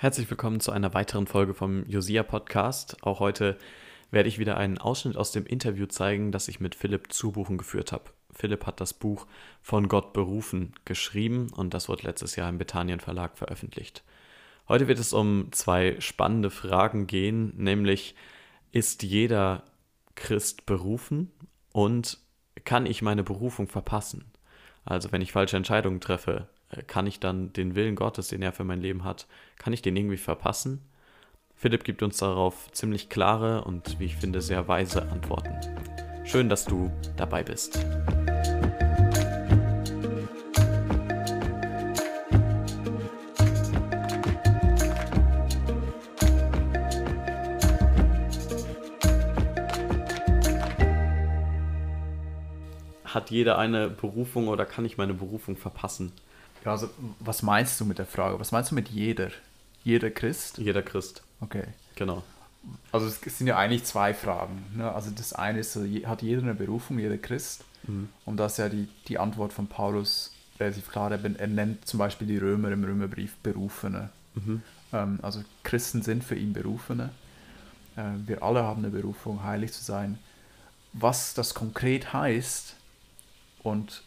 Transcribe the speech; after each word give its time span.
Herzlich 0.00 0.30
willkommen 0.30 0.60
zu 0.60 0.70
einer 0.70 0.94
weiteren 0.94 1.26
Folge 1.26 1.54
vom 1.54 1.84
Josia 1.86 2.22
Podcast. 2.22 3.02
Auch 3.02 3.18
heute 3.18 3.58
werde 4.12 4.28
ich 4.28 4.38
wieder 4.38 4.56
einen 4.56 4.78
Ausschnitt 4.78 5.16
aus 5.16 5.32
dem 5.32 5.44
Interview 5.44 5.86
zeigen, 5.86 6.30
das 6.30 6.46
ich 6.46 6.60
mit 6.60 6.76
Philipp 6.76 7.12
Zubuchen 7.12 7.58
geführt 7.58 7.90
habe. 7.90 8.04
Philipp 8.32 8.64
hat 8.64 8.80
das 8.80 8.94
Buch 8.94 9.26
Von 9.60 9.88
Gott 9.88 10.12
berufen 10.12 10.72
geschrieben 10.84 11.48
und 11.52 11.74
das 11.74 11.88
wurde 11.88 12.04
letztes 12.04 12.36
Jahr 12.36 12.48
im 12.48 12.58
Bethanien 12.58 13.00
Verlag 13.00 13.36
veröffentlicht. 13.36 14.04
Heute 14.68 14.86
wird 14.86 15.00
es 15.00 15.12
um 15.12 15.50
zwei 15.50 15.96
spannende 15.98 16.50
Fragen 16.50 17.08
gehen, 17.08 17.52
nämlich 17.56 18.14
ist 18.70 19.02
jeder 19.02 19.64
Christ 20.14 20.64
berufen 20.64 21.32
und 21.72 22.18
kann 22.64 22.86
ich 22.86 23.02
meine 23.02 23.24
Berufung 23.24 23.66
verpassen? 23.66 24.26
Also 24.84 25.10
wenn 25.10 25.22
ich 25.22 25.32
falsche 25.32 25.56
Entscheidungen 25.56 26.00
treffe, 26.00 26.46
kann 26.86 27.06
ich 27.06 27.20
dann 27.20 27.52
den 27.52 27.74
Willen 27.74 27.96
Gottes, 27.96 28.28
den 28.28 28.42
er 28.42 28.52
für 28.52 28.64
mein 28.64 28.80
Leben 28.80 29.04
hat, 29.04 29.26
kann 29.56 29.72
ich 29.72 29.82
den 29.82 29.96
irgendwie 29.96 30.16
verpassen? 30.16 30.82
Philipp 31.56 31.82
gibt 31.82 32.02
uns 32.02 32.18
darauf 32.18 32.70
ziemlich 32.72 33.08
klare 33.08 33.64
und, 33.64 33.98
wie 33.98 34.04
ich 34.04 34.16
finde, 34.16 34.40
sehr 34.40 34.68
weise 34.68 35.02
Antworten. 35.10 35.58
Schön, 36.24 36.48
dass 36.48 36.64
du 36.64 36.92
dabei 37.16 37.42
bist. 37.42 37.84
Hat 53.04 53.30
jeder 53.30 53.58
eine 53.58 53.88
Berufung 53.88 54.46
oder 54.48 54.64
kann 54.66 54.84
ich 54.84 54.96
meine 54.98 55.14
Berufung 55.14 55.56
verpassen? 55.56 56.12
Ja, 56.64 56.72
also 56.72 56.90
was 57.20 57.42
meinst 57.42 57.80
du 57.80 57.84
mit 57.84 57.98
der 57.98 58.06
Frage? 58.06 58.38
Was 58.40 58.52
meinst 58.52 58.70
du 58.70 58.74
mit 58.74 58.88
jeder? 58.88 59.30
Jeder 59.84 60.10
Christ? 60.10 60.58
Jeder 60.58 60.82
Christ. 60.82 61.22
Okay. 61.40 61.64
Genau. 61.94 62.22
Also 62.92 63.06
es 63.06 63.20
sind 63.20 63.46
ja 63.46 63.56
eigentlich 63.56 63.84
zwei 63.84 64.12
Fragen. 64.12 64.64
Ne? 64.76 64.90
Also 64.92 65.10
das 65.10 65.32
eine 65.32 65.60
ist, 65.60 65.78
hat 66.04 66.22
jeder 66.22 66.42
eine 66.42 66.54
Berufung, 66.54 66.98
jeder 66.98 67.18
Christ? 67.18 67.64
Mhm. 67.84 68.08
Und 68.24 68.36
das 68.36 68.52
ist 68.52 68.58
ja 68.58 68.68
die, 68.68 68.88
die 69.06 69.18
Antwort 69.18 69.52
von 69.52 69.66
Paulus 69.66 70.32
relativ 70.58 70.90
klar. 70.90 71.10
Er, 71.12 71.46
nennt 71.46 71.86
zum 71.86 71.98
Beispiel 71.98 72.26
die 72.26 72.38
Römer 72.38 72.70
im 72.72 72.84
Römerbrief 72.84 73.36
Berufene. 73.36 74.10
Mhm. 74.34 74.62
Ähm, 74.92 75.18
also 75.22 75.42
Christen 75.62 76.02
sind 76.02 76.24
für 76.24 76.34
ihn 76.34 76.52
Berufene. 76.52 77.10
Äh, 77.96 78.02
wir 78.26 78.42
alle 78.42 78.62
haben 78.62 78.84
eine 78.84 78.90
Berufung, 78.90 79.42
heilig 79.42 79.72
zu 79.72 79.82
sein. 79.82 80.18
Was 80.92 81.34
das 81.34 81.54
konkret 81.54 82.12
heißt 82.12 82.74
und 83.62 84.02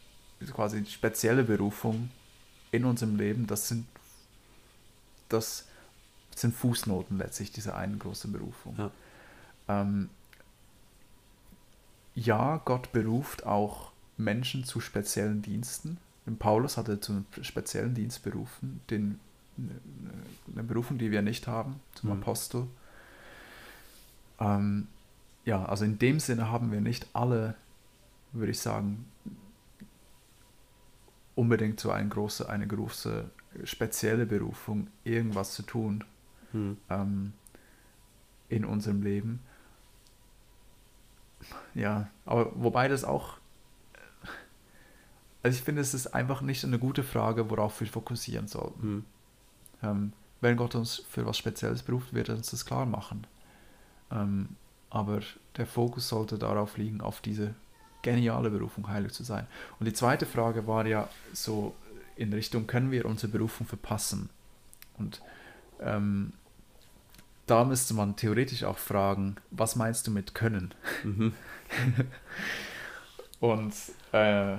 quasi 0.54 0.82
die 0.82 0.92
spezielle 0.92 1.44
Berufung 1.44 2.10
in 2.72 2.86
unserem 2.86 3.18
Leben, 3.18 3.48
das 3.48 3.68
sind, 3.68 3.86
das 5.30 5.66
sind 6.36 6.56
Fußnoten 6.56 7.18
letztlich 7.18 7.52
dieser 7.52 7.76
einen 7.76 8.00
großen 8.00 8.32
Berufung. 8.32 8.76
Ja. 8.78 8.92
Ähm, 9.68 10.10
ja, 12.16 12.62
Gott 12.66 12.92
beruft 12.92 13.46
auch 13.46 13.92
Menschen 14.18 14.64
zu 14.64 14.80
speziellen 14.80 15.42
Diensten. 15.42 15.98
Paulus 16.40 16.78
hatte 16.78 17.00
zu 17.00 17.12
einem 17.12 17.26
speziellen 17.42 17.94
Dienst 17.94 18.24
berufen, 18.24 18.80
den, 18.90 19.20
eine 19.58 20.64
Berufung, 20.64 20.98
die 20.98 21.12
wir 21.12 21.22
nicht 21.22 21.48
haben, 21.48 21.80
zum 21.96 22.10
mhm. 22.10 22.22
Apostel. 22.22 22.68
Ähm, 24.40 24.88
ja, 25.46 25.66
also 25.66 25.84
in 25.84 26.00
dem 26.00 26.20
Sinne 26.20 26.50
haben 26.50 26.72
wir 26.72 26.80
nicht 26.80 27.08
alle, 27.14 27.56
würde 28.32 28.52
ich 28.52 28.60
sagen, 28.60 29.06
unbedingt 31.36 31.80
so 31.80 31.92
eine 31.92 32.10
große, 32.10 32.50
eine 32.50 32.68
große 32.68 33.30
spezielle 33.64 34.26
Berufung, 34.26 34.88
irgendwas 35.04 35.54
zu 35.54 35.64
tun 35.64 36.04
hm. 36.52 36.78
ähm, 36.90 37.34
in 38.50 38.66
unserem 38.66 39.02
Leben. 39.02 39.40
Ja, 41.74 42.10
aber 42.26 42.52
wobei 42.56 42.88
das 42.88 43.04
auch, 43.04 43.38
also 45.44 45.58
ich 45.58 45.64
finde, 45.64 45.82
es 45.82 45.94
ist 45.94 46.08
einfach 46.08 46.42
nicht 46.42 46.64
eine 46.64 46.80
gute 46.80 47.04
Frage, 47.04 47.50
worauf 47.50 47.80
wir 47.80 47.88
fokussieren 47.88 48.48
sollten. 48.48 48.82
Hm. 48.82 49.06
Ähm, 49.84 50.14
wenn 50.42 50.58
Gott 50.58 50.76
uns 50.76 50.98
für 51.10 51.26
was 51.26 51.38
Spezielles 51.38 51.84
beruft, 51.84 52.14
wird 52.14 52.30
er 52.30 52.36
uns 52.36 52.52
das 52.52 52.66
klar 52.66 52.86
machen. 52.86 53.28
Ähm, 54.12 54.50
aber 54.90 55.22
der 55.58 55.66
Fokus 55.66 56.10
sollte 56.10 56.38
darauf 56.38 56.78
liegen, 56.78 57.02
auf 57.02 57.22
diese 57.22 57.56
geniale 58.02 58.50
Berufung, 58.50 58.88
heilig 58.88 59.14
zu 59.14 59.24
sein. 59.24 59.48
Und 59.80 59.86
die 59.86 59.94
zweite 59.94 60.26
Frage 60.26 60.68
war 60.68 60.86
ja 60.86 61.10
so 61.34 61.76
in 62.16 62.34
Richtung, 62.34 62.68
können 62.68 62.92
wir 62.92 63.06
unsere 63.06 63.32
Berufung 63.32 63.68
verpassen? 63.68 64.30
Und 64.98 65.22
ähm, 65.80 66.34
da 67.48 67.66
müsste 67.66 67.94
man 67.94 68.16
theoretisch 68.16 68.64
auch 68.64 68.78
fragen, 68.78 69.36
was 69.50 69.76
meinst 69.76 70.08
du 70.08 70.12
mit 70.12 70.34
können? 70.34 70.74
Mhm. 71.04 71.34
Und 73.40 73.74
äh, 74.12 74.58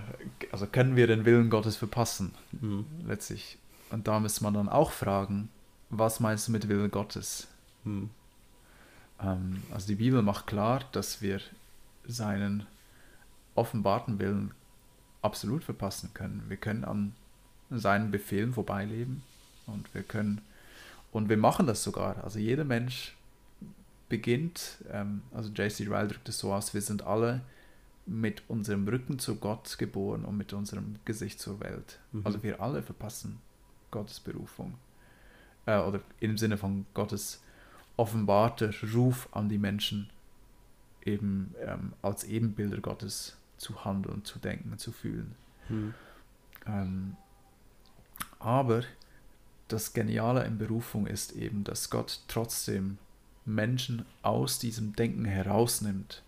also 0.51 0.67
können 0.67 0.97
wir 0.97 1.07
den 1.07 1.25
Willen 1.25 1.51
Gottes 1.51 1.77
verpassen? 1.77 2.35
Mhm. 2.61 2.85
Letztlich. 3.07 3.59
Und 3.91 4.09
da 4.09 4.19
müsste 4.19 4.43
man 4.43 4.55
dann 4.55 4.69
auch 4.69 4.91
fragen, 4.91 5.51
was 5.89 6.19
meinst 6.19 6.49
du 6.49 6.53
mit 6.53 6.69
Willen 6.69 6.91
Gottes? 6.91 7.47
Mhm. 7.85 8.11
Ähm, 9.21 9.63
also 9.73 9.87
die 9.87 9.95
Bibel 9.95 10.23
macht 10.23 10.47
klar, 10.47 10.81
dass 10.93 11.23
wir 11.23 11.41
seinen 12.07 12.67
offenbarten 13.55 14.19
Willen 14.19 14.53
absolut 15.21 15.65
verpassen 15.65 16.11
können. 16.15 16.45
Wir 16.49 16.57
können 16.57 16.85
an 16.85 17.15
seinen 17.71 18.11
Befehlen 18.11 18.53
vorbeileben 18.53 19.23
und 19.67 19.95
wir 19.95 20.03
können, 20.03 20.41
und 21.13 21.29
wir 21.29 21.37
machen 21.37 21.67
das 21.67 21.83
sogar. 21.83 22.23
Also 22.25 22.39
jeder 22.39 22.65
Mensch 22.65 23.15
beginnt, 24.09 24.79
ähm, 24.91 25.23
also 25.33 25.51
J.C. 25.51 25.85
Ryle 25.85 26.09
drückt 26.09 26.29
es 26.29 26.39
so 26.39 26.53
aus, 26.53 26.75
wir 26.75 26.83
sind 26.83 27.03
alle 27.03 27.41
mit 28.05 28.43
unserem 28.49 28.87
Rücken 28.89 29.19
zu 29.19 29.37
Gott 29.37 29.79
geboren 29.79 30.25
und 30.25 30.37
mit 30.37 30.53
unserem 30.53 30.97
Gesicht 31.05 31.41
zur 31.41 31.61
Welt. 31.61 31.99
Mhm. 32.13 32.23
Also 32.25 32.43
wir 32.43 32.61
alle 32.61 32.83
verpassen 32.83 33.41
Gottes 33.91 34.21
Berufung. 34.21 34.75
Äh, 35.67 35.79
oder 35.79 36.01
im 36.21 36.37
Sinne 36.37 36.57
von 36.57 36.85
Gottes 36.95 37.43
offenbarter 37.97 38.71
Ruf 38.93 39.29
an 39.33 39.49
die 39.49 39.59
Menschen, 39.59 40.11
eben 41.05 41.55
ähm, 41.61 41.93
als 42.03 42.25
Ebenbilder 42.25 42.79
Gottes 42.79 43.37
zu 43.57 43.85
handeln, 43.85 44.25
zu 44.25 44.39
denken, 44.39 44.79
zu 44.79 44.93
fühlen. 44.93 45.35
Hm. 45.69 45.95
Ähm, 46.67 47.17
aber 48.39 48.83
das 49.69 49.93
Geniale 49.93 50.45
in 50.45 50.59
Berufung 50.59 51.07
ist 51.07 51.33
eben, 51.33 51.65
dass 51.65 51.91
Gott 51.91 52.21
trotzdem 52.29 52.99
Menschen 53.45 54.05
aus 54.23 54.59
diesem 54.59 54.95
Denken 54.95 55.25
herausnimmt 55.25 56.23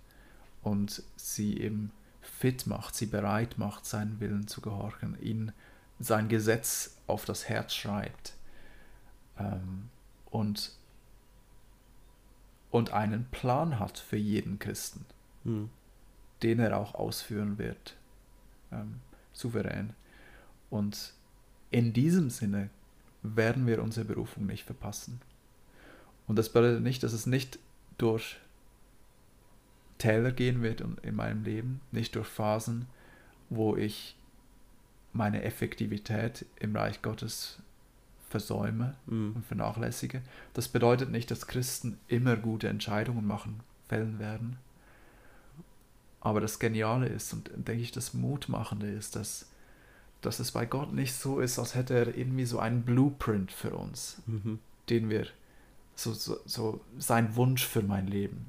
und 0.62 1.03
sie 1.17 1.59
eben 1.59 1.93
fit 2.23 2.67
macht, 2.67 2.95
sie 2.95 3.07
bereit 3.07 3.59
macht, 3.59 3.85
seinen 3.85 4.19
Willen 4.21 4.49
zu 4.49 4.61
gehorchen, 4.61 5.21
ihnen 5.21 5.53
sein 5.99 6.29
Gesetz 6.29 6.97
auf 7.06 7.25
das 7.25 7.49
Herz 7.49 7.75
schreibt 7.75 8.35
ähm, 9.39 9.91
und, 10.31 10.73
und 12.71 12.93
einen 12.93 13.27
Plan 13.27 13.79
hat 13.79 13.99
für 13.99 14.17
jeden 14.17 14.59
Christen. 14.59 15.05
Hm 15.45 15.71
den 16.44 16.60
er 16.60 16.78
auch 16.78 16.94
ausführen 16.94 17.59
wird. 17.59 17.97
Ähm, 18.71 19.00
souverän. 19.32 19.94
Und 20.71 21.15
in 21.71 21.93
diesem 21.93 22.31
Sinne 22.31 22.71
werden 23.22 23.66
wir 23.66 23.82
unsere 23.82 24.05
Berufung 24.05 24.47
nicht 24.47 24.65
verpassen. 24.65 25.21
Und 26.27 26.37
das 26.37 26.53
bedeutet 26.53 26.82
nicht, 26.82 27.03
dass 27.03 27.12
es 27.12 27.27
nicht 27.27 27.59
durch 27.99 28.37
Täler 29.99 30.32
gehen 30.32 30.62
wird 30.62 30.82
in 31.03 31.16
meinem 31.16 31.44
Leben, 31.44 31.81
nicht 31.91 32.15
durch 32.15 32.28
Phasen, 32.28 32.87
wo 33.49 33.76
ich 33.76 34.16
meine 35.12 35.43
Effektivität 35.43 36.44
im 36.61 36.76
Reich 36.76 37.00
Gottes 37.03 37.59
versäume 38.28 38.97
mhm. 39.06 39.32
und 39.37 39.47
vernachlässige. 39.47 40.22
Das 40.52 40.69
bedeutet 40.69 41.11
nicht, 41.11 41.31
dass 41.31 41.46
Christen 41.46 41.99
immer 42.08 42.37
gute 42.37 42.69
Entscheidungen 42.69 43.26
machen, 43.26 43.61
fällen 43.88 44.19
werden. 44.19 44.58
Aber 46.25 46.41
das 46.41 46.59
Geniale 46.59 47.06
ist 47.06 47.32
und 47.35 47.50
denke 47.55 47.82
ich 47.82 47.93
das 47.93 48.15
Mutmachende 48.15 48.91
ist, 48.91 49.15
dass, 49.15 49.47
dass 50.23 50.41
es 50.41 50.53
bei 50.53 50.65
Gott 50.65 50.93
nicht 50.93 51.12
so 51.12 51.38
ist, 51.38 51.59
als 51.59 51.75
hätte 51.75 51.94
er 51.94 52.17
irgendwie 52.17 52.47
so 52.47 52.59
einen 52.59 52.82
Blueprint 52.82 53.53
für 53.53 53.76
uns, 53.76 54.17
mhm. 54.26 54.59
den 54.88 55.11
wir, 55.11 55.26
so, 55.94 56.12
so, 56.15 56.38
so 56.47 56.81
sein 56.99 57.37
Wunsch 57.37 57.65
für 57.65 57.82
mein 57.82 58.06
Leben. 58.06 58.47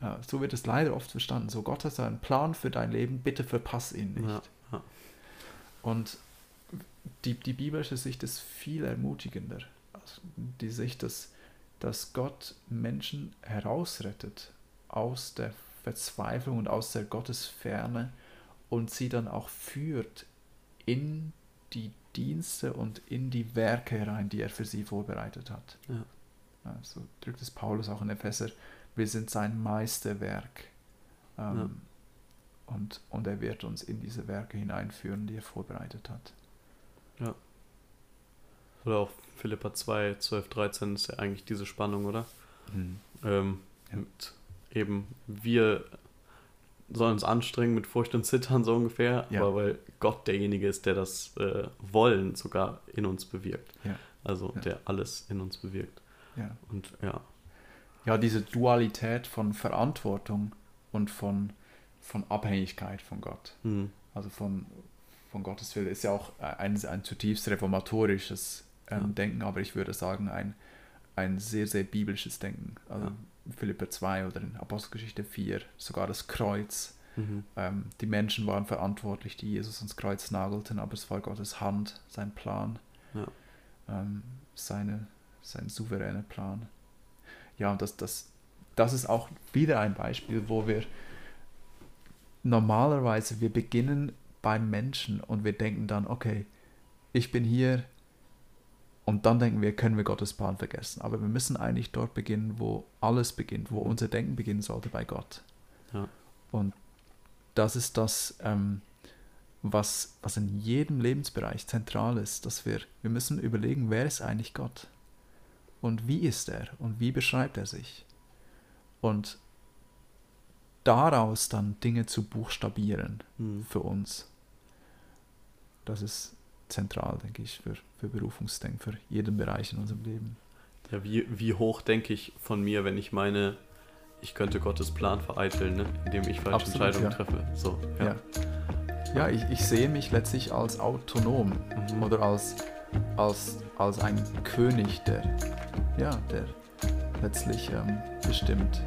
Ja, 0.00 0.20
so 0.26 0.40
wird 0.40 0.52
es 0.52 0.64
leider 0.64 0.94
oft 0.94 1.10
verstanden. 1.10 1.48
So, 1.48 1.62
Gott 1.62 1.84
hat 1.84 1.98
einen 1.98 2.20
Plan 2.20 2.54
für 2.54 2.70
dein 2.70 2.92
Leben, 2.92 3.18
bitte 3.18 3.42
verpass 3.42 3.92
ihn 3.92 4.14
nicht. 4.14 4.28
Ja, 4.28 4.42
ja. 4.72 4.82
Und 5.82 6.18
die, 7.24 7.34
die 7.34 7.52
biblische 7.52 7.96
Sicht 7.96 8.22
ist 8.22 8.38
viel 8.38 8.84
ermutigender. 8.84 9.58
Also 9.92 10.20
die 10.60 10.70
Sicht, 10.70 11.02
dass, 11.02 11.32
dass 11.80 12.12
Gott 12.12 12.54
Menschen 12.68 13.34
herausrettet 13.42 14.52
aus 14.88 15.34
der 15.34 15.52
Verzweiflung 15.86 16.58
und 16.58 16.66
aus 16.68 16.90
der 16.90 17.04
Gottesferne 17.04 18.12
und 18.70 18.90
sie 18.90 19.08
dann 19.08 19.28
auch 19.28 19.48
führt 19.48 20.26
in 20.84 21.32
die 21.74 21.92
Dienste 22.16 22.72
und 22.72 23.00
in 23.06 23.30
die 23.30 23.54
Werke 23.54 23.96
herein, 23.96 24.28
die 24.28 24.40
er 24.40 24.50
für 24.50 24.64
sie 24.64 24.82
vorbereitet 24.82 25.48
hat. 25.52 25.78
Ja. 25.88 26.02
Ja, 26.64 26.76
so 26.82 27.02
drückt 27.20 27.40
es 27.40 27.52
Paulus 27.52 27.88
auch 27.88 28.02
in 28.02 28.10
Epheser. 28.10 28.48
Wir 28.96 29.06
sind 29.06 29.30
sein 29.30 29.62
Meisterwerk. 29.62 30.64
Ähm, 31.38 31.56
Ja. 31.56 32.74
und, 32.74 33.00
und 33.10 33.26
er 33.28 33.40
wird 33.40 33.62
uns 33.62 33.84
in 33.84 34.00
diese 34.00 34.26
Werke 34.26 34.56
hineinführen, 34.58 35.28
die 35.28 35.36
er 35.36 35.42
vorbereitet 35.42 36.10
hat. 36.10 36.32
Oder 38.84 38.98
auch 38.98 39.10
Philippa 39.36 39.74
2, 39.74 40.16
12, 40.18 40.48
13 40.48 40.94
ist 40.94 41.08
ja 41.08 41.18
eigentlich 41.18 41.44
diese 41.44 41.66
Spannung, 41.66 42.04
oder? 42.06 42.24
Ähm, 43.24 43.60
Ja. 43.90 43.96
mit 43.98 44.32
eben, 44.72 45.06
wir 45.26 45.84
sollen 46.88 47.12
uns 47.14 47.24
anstrengen 47.24 47.74
mit 47.74 47.86
Furcht 47.86 48.14
und 48.14 48.24
Zittern 48.24 48.62
so 48.64 48.74
ungefähr, 48.76 49.26
Ja. 49.30 49.40
aber 49.42 49.54
weil 49.56 49.78
Gott 49.98 50.26
derjenige 50.28 50.68
ist, 50.68 50.86
der 50.86 50.94
das 50.94 51.36
äh, 51.36 51.68
Wollen 51.80 52.34
sogar 52.36 52.80
in 52.94 53.06
uns 53.06 53.24
bewirkt. 53.24 53.72
Ja. 53.84 53.96
Also 54.22 54.52
Ja. 54.56 54.60
der 54.60 54.80
alles 54.84 55.26
in 55.28 55.40
uns 55.40 55.56
bewirkt. 55.56 56.00
Ja. 56.36 56.56
Und 56.70 56.92
ja, 57.02 57.20
ja, 58.04 58.18
diese 58.18 58.42
Dualität 58.42 59.26
von 59.26 59.52
Verantwortung 59.52 60.54
und 60.92 61.10
von, 61.10 61.52
von 62.00 62.24
Abhängigkeit 62.28 63.02
von 63.02 63.20
Gott. 63.20 63.54
hm, 63.62 63.90
Also 64.14 64.28
von, 64.28 64.66
von 65.32 65.42
Gottes 65.42 65.74
Willen 65.74 65.88
ist 65.88 66.04
ja 66.04 66.12
auch 66.12 66.38
ein, 66.38 66.82
ein 66.86 67.02
zutiefst 67.02 67.48
reformatorisches 67.48 68.64
ähm. 68.88 69.14
Denken, 69.16 69.42
aber 69.42 69.60
ich 69.60 69.74
würde 69.74 69.92
sagen, 69.92 70.28
ein, 70.28 70.54
ein 71.16 71.40
sehr, 71.40 71.66
sehr 71.66 71.82
biblisches 71.82 72.38
Denken. 72.38 72.76
Also 72.88 73.10
Ja. 73.46 73.52
Philipper 73.56 73.90
2 73.90 74.26
oder 74.26 74.40
in 74.40 74.56
Apostelgeschichte 74.56 75.24
4, 75.24 75.60
sogar 75.76 76.06
das 76.06 76.26
Kreuz. 76.28 76.96
mhm, 77.16 77.44
Ähm, 77.56 77.86
die 78.00 78.06
Menschen 78.06 78.46
waren 78.46 78.66
verantwortlich, 78.66 79.36
die 79.36 79.50
Jesus 79.52 79.78
ans 79.78 79.96
Kreuz 79.96 80.30
nagelten, 80.30 80.78
aber 80.78 80.92
es 80.94 81.10
war 81.10 81.20
Gottes 81.20 81.60
Hand, 81.60 82.00
sein 82.08 82.30
Plan, 82.34 82.78
Ja. 83.14 83.26
ähm, 83.88 84.22
seine, 84.54 85.06
sein 85.42 85.68
souveräner 85.68 86.22
Plan. 86.22 86.68
Ja, 87.58 87.72
und 87.72 87.80
das, 87.82 87.96
das, 87.96 88.28
das 88.74 88.92
ist 88.92 89.08
auch 89.08 89.28
wieder 89.52 89.80
ein 89.80 89.94
Beispiel, 89.94 90.48
wo 90.48 90.66
wir 90.66 90.82
normalerweise, 92.42 93.40
wir 93.40 93.52
beginnen 93.52 94.12
beim 94.42 94.70
Menschen 94.70 95.20
und 95.20 95.44
wir 95.44 95.52
denken 95.56 95.86
dann, 95.86 96.06
okay, 96.06 96.46
ich 97.12 97.32
bin 97.32 97.44
hier 97.44 97.82
und 99.06 99.24
dann 99.24 99.38
denken 99.38 99.62
wir, 99.62 99.74
können 99.74 99.96
wir 99.96 100.02
Gottes 100.02 100.34
Plan 100.34 100.58
vergessen. 100.58 101.00
Aber 101.00 101.20
wir 101.20 101.28
müssen 101.28 101.56
eigentlich 101.56 101.92
dort 101.92 102.12
beginnen, 102.12 102.56
wo 102.58 102.84
alles 103.00 103.32
beginnt, 103.32 103.70
wo 103.70 103.78
unser 103.78 104.08
Denken 104.08 104.34
beginnen 104.34 104.62
sollte, 104.62 104.88
bei 104.88 105.04
Gott. 105.04 105.42
Ja. 105.94 106.08
Und 106.50 106.74
das 107.54 107.76
ist 107.76 107.96
das, 107.96 108.36
ähm, 108.42 108.82
was, 109.62 110.16
was 110.22 110.36
in 110.36 110.58
jedem 110.58 111.00
Lebensbereich 111.00 111.68
zentral 111.68 112.18
ist, 112.18 112.46
dass 112.46 112.66
wir, 112.66 112.80
wir 113.02 113.10
müssen 113.10 113.38
überlegen, 113.38 113.90
wer 113.90 114.06
ist 114.06 114.22
eigentlich 114.22 114.54
Gott? 114.54 114.88
Und 115.80 116.08
wie 116.08 116.18
ist 116.18 116.48
er? 116.48 116.66
Und 116.80 116.98
wie 116.98 117.12
beschreibt 117.12 117.58
er 117.58 117.66
sich? 117.66 118.04
Und 119.00 119.38
daraus 120.82 121.48
dann 121.48 121.78
Dinge 121.78 122.06
zu 122.06 122.24
buchstabieren 122.24 123.22
hm. 123.38 123.64
für 123.68 123.80
uns. 123.80 124.28
Das 125.84 126.02
ist 126.02 126.34
zentral, 126.68 127.18
denke 127.22 127.42
ich, 127.42 127.58
für, 127.58 127.74
für 127.98 128.08
Berufungsdenken, 128.08 128.78
für 128.78 128.92
jeden 129.08 129.36
Bereich 129.36 129.72
in 129.72 129.78
unserem 129.78 130.02
Leben. 130.04 130.36
Ja, 130.90 131.02
wie, 131.02 131.26
wie 131.28 131.54
hoch 131.54 131.82
denke 131.82 132.12
ich 132.12 132.32
von 132.40 132.62
mir, 132.62 132.84
wenn 132.84 132.96
ich 132.96 133.12
meine, 133.12 133.56
ich 134.20 134.34
könnte 134.34 134.60
Gottes 134.60 134.92
Plan 134.92 135.20
vereiteln, 135.20 135.76
ne? 135.76 135.86
indem 136.04 136.22
ich 136.28 136.40
falsche 136.40 136.66
Absolut, 136.66 136.86
Entscheidungen 136.86 137.10
ja. 137.10 137.16
treffe. 137.16 137.46
So, 137.54 137.78
ja. 137.98 138.04
Ja, 138.04 138.16
ja 139.14 139.28
ich, 139.28 139.42
ich 139.50 139.64
sehe 139.64 139.88
mich 139.88 140.10
letztlich 140.12 140.52
als 140.52 140.80
autonom 140.80 141.52
Mhm. 141.92 142.02
oder 142.02 142.22
als, 142.22 142.56
als, 143.16 143.58
als 143.78 143.98
ein 144.00 144.22
König, 144.44 145.00
der, 145.04 145.22
ja, 145.98 146.10
der 146.30 146.44
letztlich 147.22 147.70
ähm, 147.70 147.98
bestimmt. 148.26 148.82